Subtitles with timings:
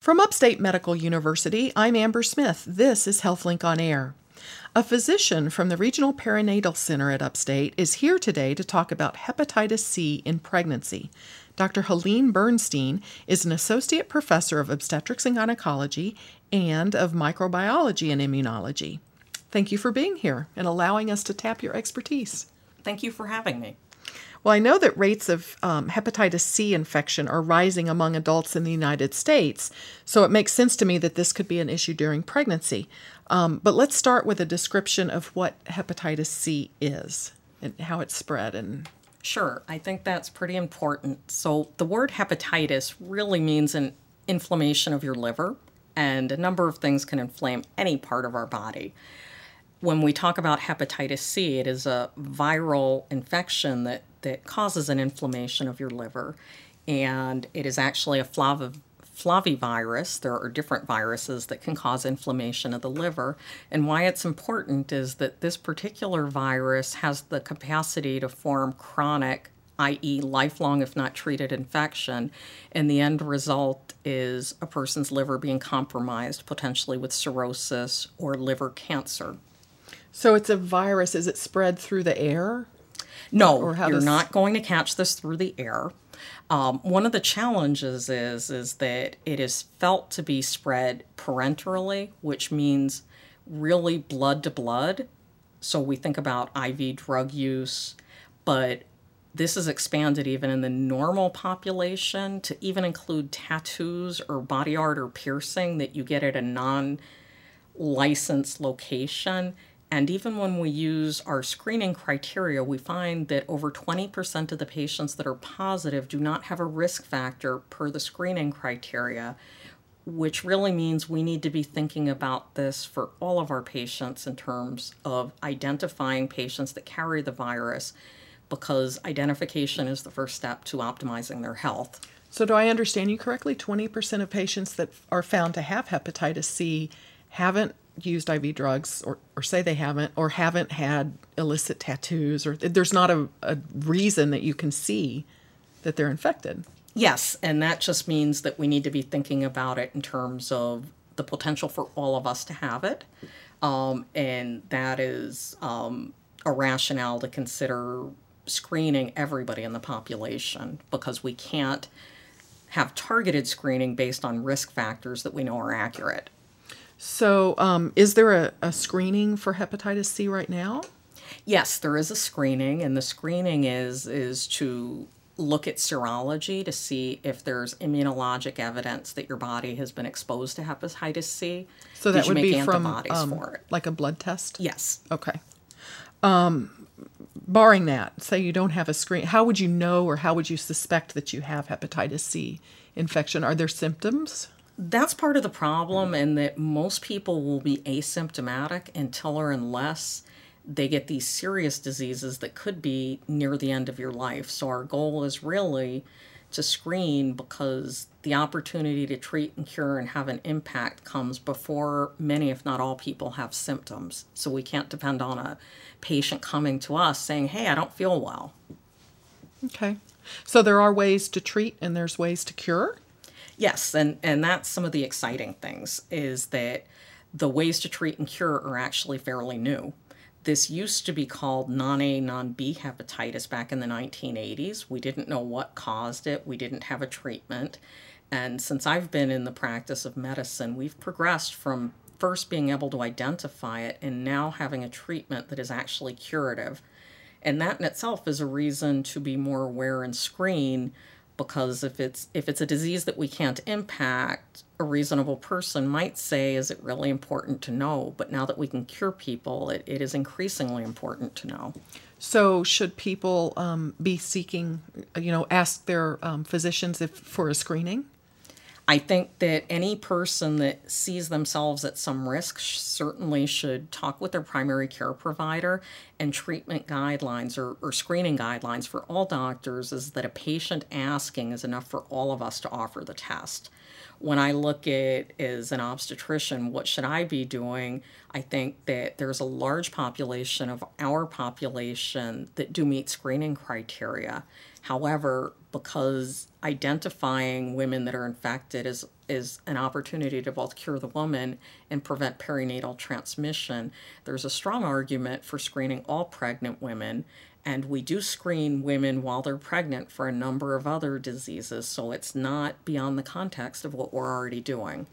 [0.00, 2.64] From Upstate Medical University, I'm Amber Smith.
[2.66, 4.14] This is HealthLink on Air.
[4.74, 9.16] A physician from the Regional Perinatal Center at Upstate is here today to talk about
[9.16, 11.10] hepatitis C in pregnancy.
[11.54, 11.82] Dr.
[11.82, 16.16] Helene Bernstein is an associate professor of obstetrics and gynecology
[16.50, 19.00] and of microbiology and immunology.
[19.50, 22.46] Thank you for being here and allowing us to tap your expertise.
[22.82, 23.76] Thank you for having me.
[24.42, 28.64] Well, I know that rates of um, hepatitis C infection are rising among adults in
[28.64, 29.70] the United States,
[30.06, 32.88] so it makes sense to me that this could be an issue during pregnancy.
[33.28, 38.16] Um, but let's start with a description of what hepatitis C is and how it's
[38.16, 38.88] spread and
[39.22, 41.30] Sure, I think that's pretty important.
[41.30, 43.92] So, the word hepatitis really means an
[44.26, 45.56] inflammation of your liver,
[45.94, 48.94] and a number of things can inflame any part of our body
[49.80, 55.00] when we talk about hepatitis C, it is a viral infection that, that causes an
[55.00, 56.36] inflammation of your liver.
[56.86, 58.78] And it is actually a flav-
[59.16, 60.20] flavivirus.
[60.20, 63.36] There are different viruses that can cause inflammation of the liver.
[63.70, 69.50] And why it's important is that this particular virus has the capacity to form chronic
[69.80, 72.30] i.e., lifelong, if not treated, infection.
[72.70, 78.70] And the end result is a person's liver being compromised, potentially with cirrhosis or liver
[78.70, 79.38] cancer.
[80.12, 81.14] So it's a virus.
[81.14, 82.66] Is it spread through the air?
[83.32, 84.04] No, you're does...
[84.04, 85.90] not going to catch this through the air.
[86.48, 92.10] Um, one of the challenges is is that it is felt to be spread parenterally,
[92.20, 93.02] which means
[93.46, 95.08] really blood to blood.
[95.60, 97.94] So we think about IV drug use,
[98.44, 98.82] but
[99.34, 104.98] this is expanded even in the normal population to even include tattoos or body art
[104.98, 106.98] or piercing that you get at a non
[107.76, 109.54] licensed location
[109.90, 114.66] and even when we use our screening criteria, we find that over 20% of the
[114.66, 119.34] patients that are positive do not have a risk factor per the screening criteria,
[120.06, 124.28] which really means we need to be thinking about this for all of our patients
[124.28, 127.92] in terms of identifying patients that carry the virus
[128.48, 132.00] because identification is the first step to optimizing their health.
[132.30, 133.56] So, do I understand you correctly?
[133.56, 136.90] 20% of patients that are found to have hepatitis C
[137.30, 137.74] haven't
[138.06, 142.92] used IV drugs or, or say they haven't or haven't had illicit tattoos or there's
[142.92, 145.24] not a, a reason that you can see
[145.82, 146.64] that they're infected.
[146.94, 150.50] Yes, and that just means that we need to be thinking about it in terms
[150.50, 153.04] of the potential for all of us to have it.
[153.62, 158.06] Um, and that is um, a rationale to consider
[158.46, 161.88] screening everybody in the population because we can't
[162.70, 166.30] have targeted screening based on risk factors that we know are accurate.
[167.02, 170.82] So, um, is there a, a screening for hepatitis C right now?
[171.46, 176.70] Yes, there is a screening, and the screening is is to look at serology to
[176.70, 181.66] see if there's immunologic evidence that your body has been exposed to hepatitis C.
[181.94, 183.40] So that would be from um,
[183.70, 184.60] like a blood test.
[184.60, 185.00] Yes.
[185.10, 185.40] Okay.
[186.22, 186.86] Um,
[187.34, 190.50] barring that, say you don't have a screen, how would you know or how would
[190.50, 192.60] you suspect that you have hepatitis C
[192.94, 193.42] infection?
[193.42, 194.48] Are there symptoms?
[194.88, 200.22] That's part of the problem, and that most people will be asymptomatic until or unless
[200.64, 204.48] they get these serious diseases that could be near the end of your life.
[204.48, 206.02] So, our goal is really
[206.52, 212.12] to screen because the opportunity to treat and cure and have an impact comes before
[212.18, 214.24] many, if not all, people have symptoms.
[214.32, 215.58] So, we can't depend on a
[216.00, 218.54] patient coming to us saying, Hey, I don't feel well.
[219.66, 219.96] Okay.
[220.46, 222.96] So, there are ways to treat and there's ways to cure?
[223.60, 226.86] Yes, and and that's some of the exciting things is that
[227.34, 229.92] the ways to treat and cure are actually fairly new.
[230.44, 234.86] This used to be called non A, non B hepatitis back in the 1980s.
[234.88, 237.76] We didn't know what caused it, we didn't have a treatment.
[238.30, 242.88] And since I've been in the practice of medicine, we've progressed from first being able
[242.88, 246.80] to identify it and now having a treatment that is actually curative.
[247.42, 250.92] And that in itself is a reason to be more aware and screen
[251.40, 256.18] because if it's if it's a disease that we can't impact a reasonable person might
[256.18, 258.12] say is it really important to know?
[258.18, 261.72] But now that we can cure people it, it is increasingly important to know.
[262.18, 264.82] So should people um, be seeking
[265.16, 268.04] you know ask their um, physicians if for a screening
[268.90, 274.32] I think that any person that sees themselves at some risk certainly should talk with
[274.32, 275.80] their primary care provider.
[276.18, 281.52] And treatment guidelines or, or, screening guidelines for all doctors is that a patient asking
[281.52, 283.70] is enough for all of us to offer the test.
[284.18, 288.02] When I look at as an obstetrician, what should I be doing?
[288.32, 294.42] I think that there's a large population of our population that do meet screening criteria.
[294.82, 301.06] However, because identifying women that are infected is is an opportunity to both cure the
[301.06, 301.56] woman
[301.88, 303.92] and prevent perinatal transmission.
[304.24, 307.24] There's a strong argument for screening all pregnant women,
[307.64, 312.10] and we do screen women while they're pregnant for a number of other diseases, so
[312.10, 315.06] it's not beyond the context of what we're already doing.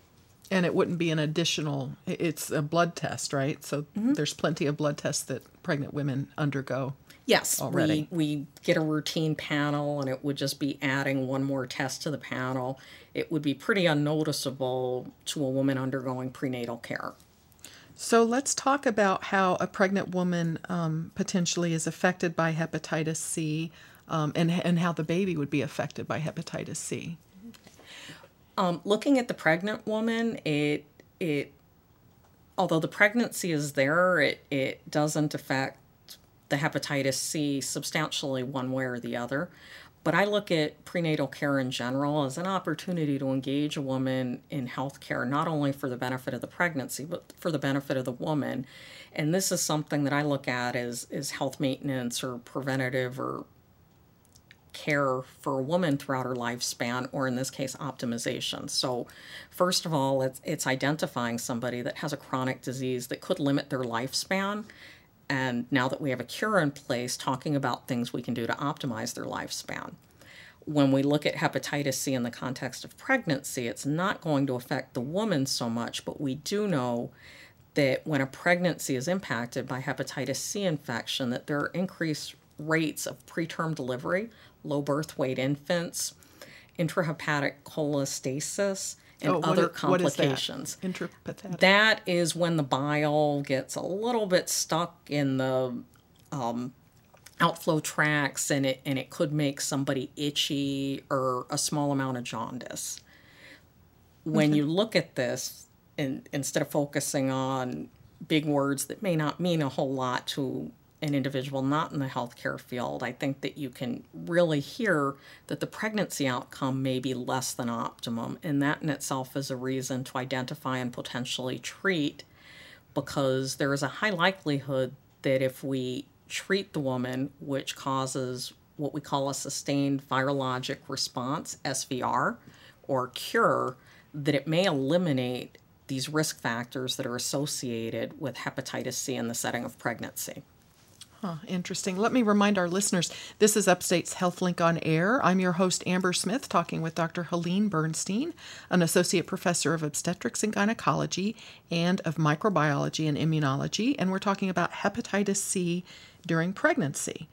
[0.50, 3.64] And it wouldn't be an additional, it's a blood test, right?
[3.64, 4.14] So mm-hmm.
[4.14, 6.94] there's plenty of blood tests that pregnant women undergo.
[7.28, 8.08] Yes, already.
[8.10, 12.02] We, we get a routine panel, and it would just be adding one more test
[12.04, 12.80] to the panel.
[13.14, 17.14] It would be pretty unnoticeable to a woman undergoing prenatal care.
[17.96, 23.72] So let's talk about how a pregnant woman um, potentially is affected by hepatitis C
[24.08, 27.18] um, and, and how the baby would be affected by hepatitis C.
[28.58, 30.86] Um, looking at the pregnant woman, it,
[31.20, 31.52] it
[32.58, 35.80] although the pregnancy is there, it, it doesn't affect
[36.50, 39.50] the hepatitis C substantially one way or the other.
[40.04, 44.42] But I look at prenatal care in general as an opportunity to engage a woman
[44.50, 47.98] in health care, not only for the benefit of the pregnancy, but for the benefit
[47.98, 48.66] of the woman.
[49.12, 53.44] And this is something that I look at as, as health maintenance or preventative or
[54.72, 58.70] care for a woman throughout her lifespan, or in this case, optimization.
[58.70, 59.08] So,
[59.50, 63.70] first of all, it's, it's identifying somebody that has a chronic disease that could limit
[63.70, 64.66] their lifespan
[65.30, 68.48] and now that we have a cure in place, talking about things we can do
[68.48, 69.94] to optimize their lifespan.
[70.66, 74.56] When we look at hepatitis C in the context of pregnancy, it's not going to
[74.56, 77.12] affect the woman so much, but we do know
[77.74, 83.06] that when a pregnancy is impacted by hepatitis C infection, that there are increased rates
[83.06, 84.30] of preterm delivery,
[84.64, 86.16] low birth weight infants,
[86.80, 90.78] intrahepatic cholestasis, and oh, other complications.
[90.82, 91.60] What is that?
[91.60, 95.84] That is when the bile gets a little bit stuck in the
[96.32, 96.74] um,
[97.40, 102.24] outflow tracts, and it and it could make somebody itchy or a small amount of
[102.24, 103.00] jaundice.
[104.24, 105.68] When you look at this,
[105.98, 107.90] and instead of focusing on
[108.28, 110.72] big words that may not mean a whole lot to
[111.02, 115.16] an individual not in the healthcare field, I think that you can really hear
[115.48, 118.40] that the pregnancy outcome may be less than optimum.
[118.42, 122.24] And that in itself is a reason to identify and potentially treat
[122.94, 128.94] because there is a high likelihood that if we treat the woman, which causes what
[128.94, 132.38] we call a sustained virologic response, SVR,
[132.88, 133.76] or cure,
[134.14, 135.58] that it may eliminate
[135.88, 140.44] these risk factors that are associated with hepatitis C in the setting of pregnancy.
[141.48, 141.98] Interesting.
[141.98, 145.24] Let me remind our listeners this is Upstate's HealthLink on Air.
[145.26, 147.24] I'm your host, Amber Smith, talking with Dr.
[147.24, 148.34] Helene Bernstein,
[148.70, 151.36] an associate professor of obstetrics and gynecology
[151.72, 155.84] and of microbiology and immunology, and we're talking about hepatitis C
[156.26, 157.28] during pregnancy.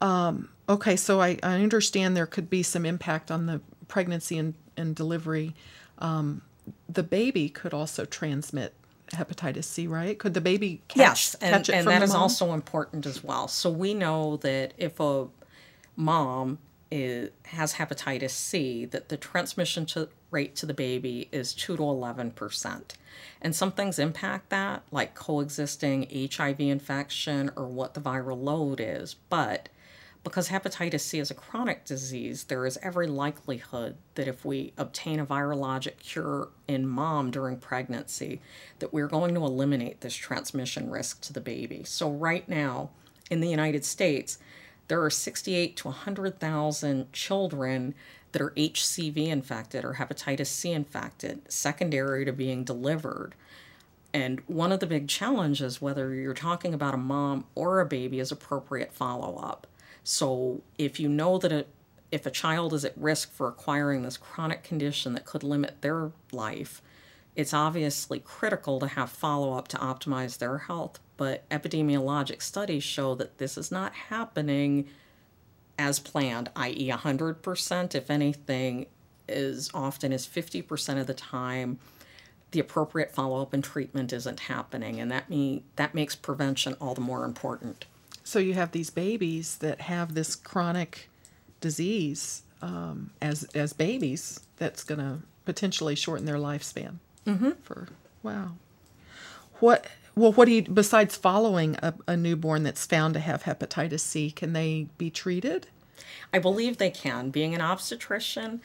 [0.00, 4.54] Um, okay, so I, I, understand there could be some impact on the pregnancy and,
[4.76, 5.54] and delivery.
[5.98, 6.42] Um,
[6.88, 8.74] the baby could also transmit
[9.10, 10.18] hepatitis C, right?
[10.18, 12.22] Could the baby catch, yes, and, catch it and from that the is mom?
[12.22, 13.48] also important as well.
[13.48, 15.28] So we know that if a
[15.96, 16.58] mom
[16.90, 21.82] is, has hepatitis C, that the transmission to, rate to the baby is two to
[21.82, 22.94] eleven percent,
[23.40, 29.16] and some things impact that, like coexisting HIV infection or what the viral load is,
[29.28, 29.68] but
[30.24, 35.20] because hepatitis C is a chronic disease, there is every likelihood that if we obtain
[35.20, 38.40] a virologic cure in mom during pregnancy,
[38.78, 41.82] that we're going to eliminate this transmission risk to the baby.
[41.84, 42.90] So right now
[43.30, 44.38] in the United States,
[44.88, 47.94] there are 68 to 100,000 children
[48.32, 53.34] that are HCV infected or hepatitis C infected, secondary to being delivered.
[54.12, 58.18] And one of the big challenges, whether you're talking about a mom or a baby,
[58.18, 59.66] is appropriate follow up.
[60.10, 61.66] So if you know that a,
[62.10, 66.12] if a child is at risk for acquiring this chronic condition that could limit their
[66.32, 66.80] life,
[67.36, 70.98] it's obviously critical to have follow up to optimize their health.
[71.18, 74.88] But epidemiologic studies show that this is not happening
[75.78, 77.94] as planned, i.e., 100%.
[77.94, 78.86] If anything,
[79.28, 81.80] as often as 50% of the time,
[82.52, 85.00] the appropriate follow up and treatment isn't happening.
[85.00, 87.84] And that, mean, that makes prevention all the more important.
[88.28, 91.08] So you have these babies that have this chronic
[91.62, 96.96] disease um, as as babies that's going to potentially shorten their lifespan.
[97.26, 97.52] Mm-hmm.
[97.62, 97.88] For
[98.22, 98.50] wow,
[99.60, 104.00] what well what do you besides following a, a newborn that's found to have hepatitis
[104.00, 104.30] C?
[104.30, 105.68] Can they be treated?
[106.30, 107.30] I believe they can.
[107.30, 108.60] Being an obstetrician,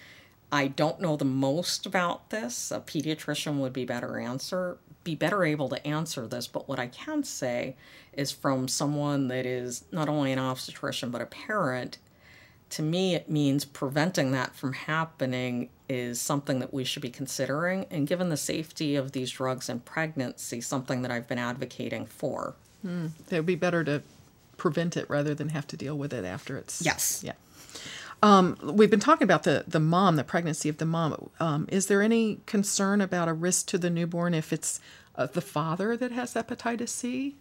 [0.52, 2.70] I don't know the most about this.
[2.70, 6.88] A pediatrician would be better answer be better able to answer this, but what I
[6.88, 7.76] can say
[8.14, 11.98] is from someone that is not only an obstetrician but a parent
[12.74, 17.86] to me, it means preventing that from happening is something that we should be considering.
[17.92, 22.56] And given the safety of these drugs in pregnancy, something that I've been advocating for.
[22.84, 24.02] Mm, it would be better to
[24.58, 26.84] prevent it rather than have to deal with it after it's.
[26.84, 27.24] Yes.
[27.24, 27.34] Yeah.
[28.24, 31.30] Um, we've been talking about the, the mom, the pregnancy of the mom.
[31.42, 34.80] Um, is there any concern about a risk to the newborn if it's
[35.18, 37.36] uh, the father that has hepatitis C?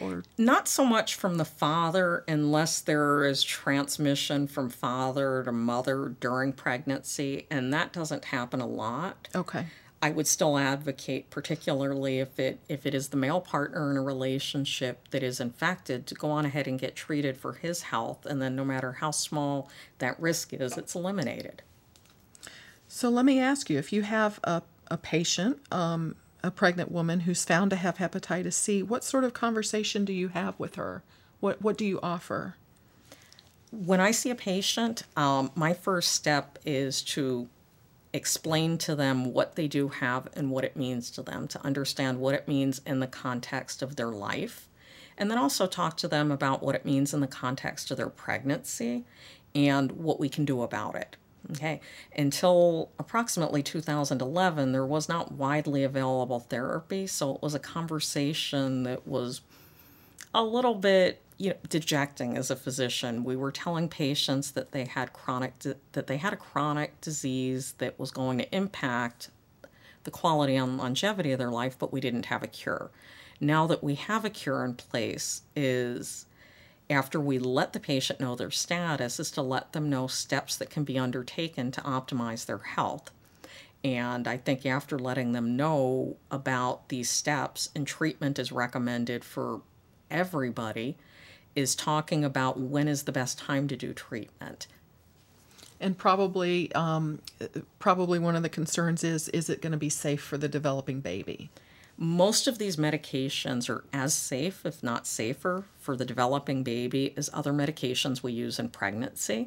[0.00, 6.14] Or not so much from the father unless there is transmission from father to mother
[6.20, 9.26] during pregnancy and that doesn't happen a lot.
[9.34, 9.66] Okay.
[10.02, 14.02] I would still advocate particularly if it if it is the male partner in a
[14.02, 18.42] relationship that is infected to go on ahead and get treated for his health and
[18.42, 21.62] then no matter how small that risk is it's eliminated.
[22.88, 27.20] So let me ask you if you have a a patient um, a pregnant woman
[27.20, 31.04] who's found to have hepatitis C, what sort of conversation do you have with her?
[31.38, 32.56] What what do you offer?
[33.70, 37.48] When I see a patient, um, my first step is to
[38.12, 42.20] explain to them what they do have and what it means to them, to understand
[42.20, 44.68] what it means in the context of their life,
[45.16, 48.08] and then also talk to them about what it means in the context of their
[48.08, 49.04] pregnancy
[49.54, 51.16] and what we can do about it.
[51.50, 51.80] Okay,
[52.16, 59.08] until approximately 2011, there was not widely available therapy, so it was a conversation that
[59.08, 59.40] was
[60.32, 63.24] a little bit you know, dejecting as a physician.
[63.24, 65.54] We were telling patients that they had chronic
[65.90, 69.28] that they had a chronic disease that was going to impact
[70.04, 72.92] the quality and longevity of their life, but we didn't have a cure.
[73.40, 76.26] Now that we have a cure in place, is
[76.88, 80.70] after we let the patient know their status is to let them know steps that
[80.70, 83.10] can be undertaken to optimize their health.
[83.82, 89.62] And I think after letting them know about these steps and treatment is recommended for
[90.08, 90.98] everybody,
[91.54, 94.66] is talking about when is the best time to do treatment.
[95.80, 97.20] And probably, um,
[97.78, 101.00] probably one of the concerns is is it going to be safe for the developing
[101.00, 101.50] baby?
[101.98, 107.28] Most of these medications are as safe, if not safer, for the developing baby as
[107.32, 109.46] other medications we use in pregnancy.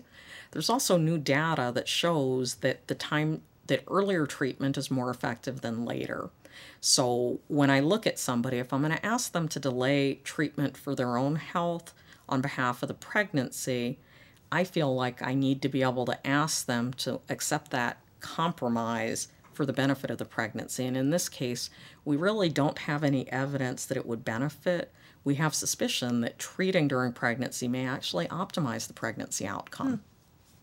[0.52, 5.62] There's also new data that shows that the time that earlier treatment is more effective
[5.62, 6.30] than later.
[6.82, 10.78] So when I look at somebody, if I'm going to ask them to delay treatment
[10.78, 11.94] for their own health
[12.28, 14.00] on behalf of the pregnancy,
[14.52, 19.28] I feel like I need to be able to ask them to accept that compromise
[19.54, 20.86] for the benefit of the pregnancy.
[20.86, 21.70] And in this case,
[22.04, 24.92] we really don't have any evidence that it would benefit.
[25.24, 29.88] We have suspicion that treating during pregnancy may actually optimize the pregnancy outcome.
[29.88, 29.96] Hmm.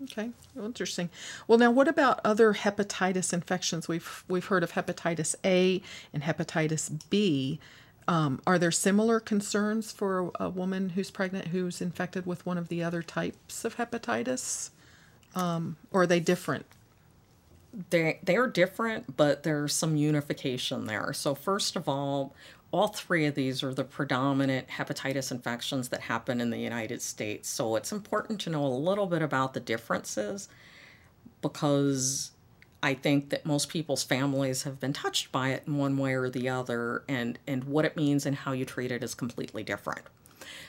[0.05, 1.11] Okay, interesting.
[1.47, 3.89] Well, now what about other hepatitis infections?
[3.89, 5.83] We've we've heard of hepatitis A
[6.13, 7.61] and hepatitis B.
[8.09, 12.69] Um, are there similar concerns for a woman who's pregnant who's infected with one of
[12.69, 14.71] the other types of hepatitis,
[15.35, 16.67] um, or are they different?
[17.91, 21.13] they they are different, but there's some unification there.
[21.13, 22.35] So first of all,
[22.73, 27.49] all three of these are the predominant hepatitis infections that happen in the United States.
[27.49, 30.49] So it's important to know a little bit about the differences
[31.43, 32.33] because
[32.83, 36.29] I think that most people's families have been touched by it in one way or
[36.29, 40.03] the other, and, and what it means and how you treat it is completely different.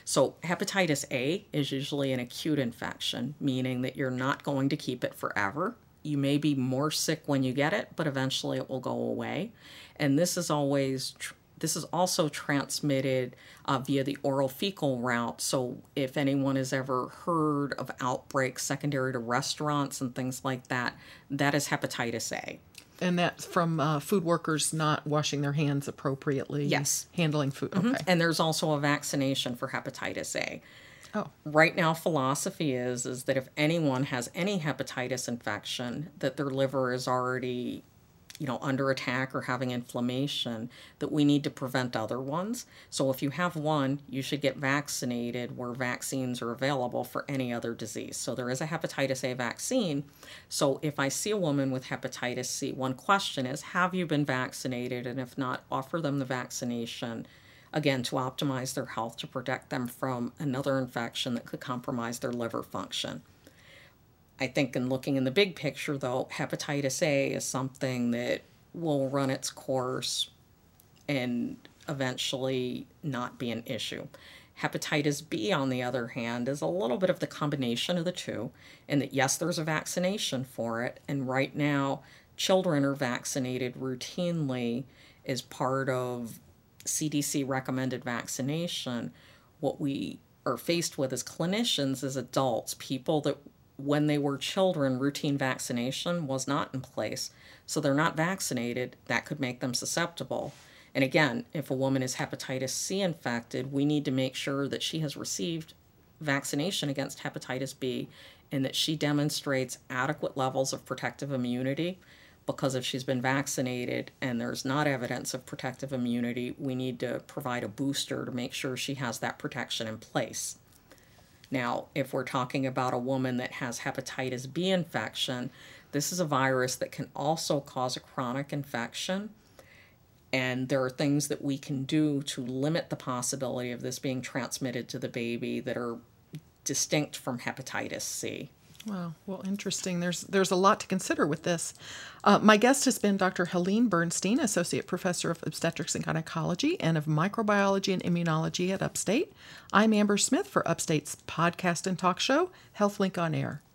[0.04, 5.02] So, hepatitis A is usually an acute infection, meaning that you're not going to keep
[5.02, 8.78] it forever you may be more sick when you get it, but eventually it will
[8.78, 9.50] go away.
[9.96, 15.40] And this is always tr- this is also transmitted uh, via the oral fecal route.
[15.40, 20.96] So if anyone has ever heard of outbreaks secondary to restaurants and things like that,
[21.30, 22.60] that is hepatitis A.
[23.00, 26.64] And that's from uh, food workers not washing their hands appropriately.
[26.66, 27.06] Yes.
[27.14, 27.72] Handling food.
[27.72, 27.88] Mm-hmm.
[27.88, 28.04] Okay.
[28.06, 30.62] And there's also a vaccination for hepatitis A.
[31.14, 31.28] Oh.
[31.44, 36.92] Right now philosophy is is that if anyone has any hepatitis infection that their liver
[36.92, 37.84] is already
[38.44, 42.66] you know under attack or having inflammation that we need to prevent other ones.
[42.90, 47.54] So if you have one, you should get vaccinated where vaccines are available for any
[47.54, 48.18] other disease.
[48.18, 50.04] So there is a hepatitis A vaccine.
[50.50, 54.26] So if I see a woman with hepatitis C, one question is have you been
[54.26, 57.26] vaccinated and if not offer them the vaccination
[57.72, 62.32] again, to optimize their health to protect them from another infection that could compromise their
[62.32, 63.22] liver function.
[64.40, 68.42] I think, in looking in the big picture, though, hepatitis A is something that
[68.74, 70.30] will run its course
[71.08, 71.56] and
[71.88, 74.08] eventually not be an issue.
[74.60, 78.12] Hepatitis B, on the other hand, is a little bit of the combination of the
[78.12, 78.50] two,
[78.88, 82.02] in that yes, there's a vaccination for it, and right now,
[82.36, 84.84] children are vaccinated routinely
[85.26, 86.40] as part of
[86.84, 89.12] CDC recommended vaccination,
[89.60, 93.38] what we are faced with as clinicians, as adults, people that
[93.76, 97.30] when they were children, routine vaccination was not in place.
[97.66, 98.96] So they're not vaccinated.
[99.06, 100.52] That could make them susceptible.
[100.94, 104.82] And again, if a woman is hepatitis C infected, we need to make sure that
[104.82, 105.74] she has received
[106.20, 108.08] vaccination against hepatitis B
[108.52, 111.98] and that she demonstrates adequate levels of protective immunity.
[112.46, 117.22] Because if she's been vaccinated and there's not evidence of protective immunity, we need to
[117.26, 120.58] provide a booster to make sure she has that protection in place.
[121.54, 125.50] Now, if we're talking about a woman that has hepatitis B infection,
[125.92, 129.30] this is a virus that can also cause a chronic infection.
[130.32, 134.20] And there are things that we can do to limit the possibility of this being
[134.20, 135.98] transmitted to the baby that are
[136.64, 138.50] distinct from hepatitis C.
[138.86, 139.14] Wow.
[139.26, 140.00] Well, interesting.
[140.00, 141.72] There's there's a lot to consider with this.
[142.22, 143.46] Uh, my guest has been Dr.
[143.46, 149.32] Helene Bernstein, Associate Professor of Obstetrics and Gynecology and of Microbiology and Immunology at Upstate.
[149.72, 153.62] I'm Amber Smith for Upstate's podcast and talk show, HealthLink on Air.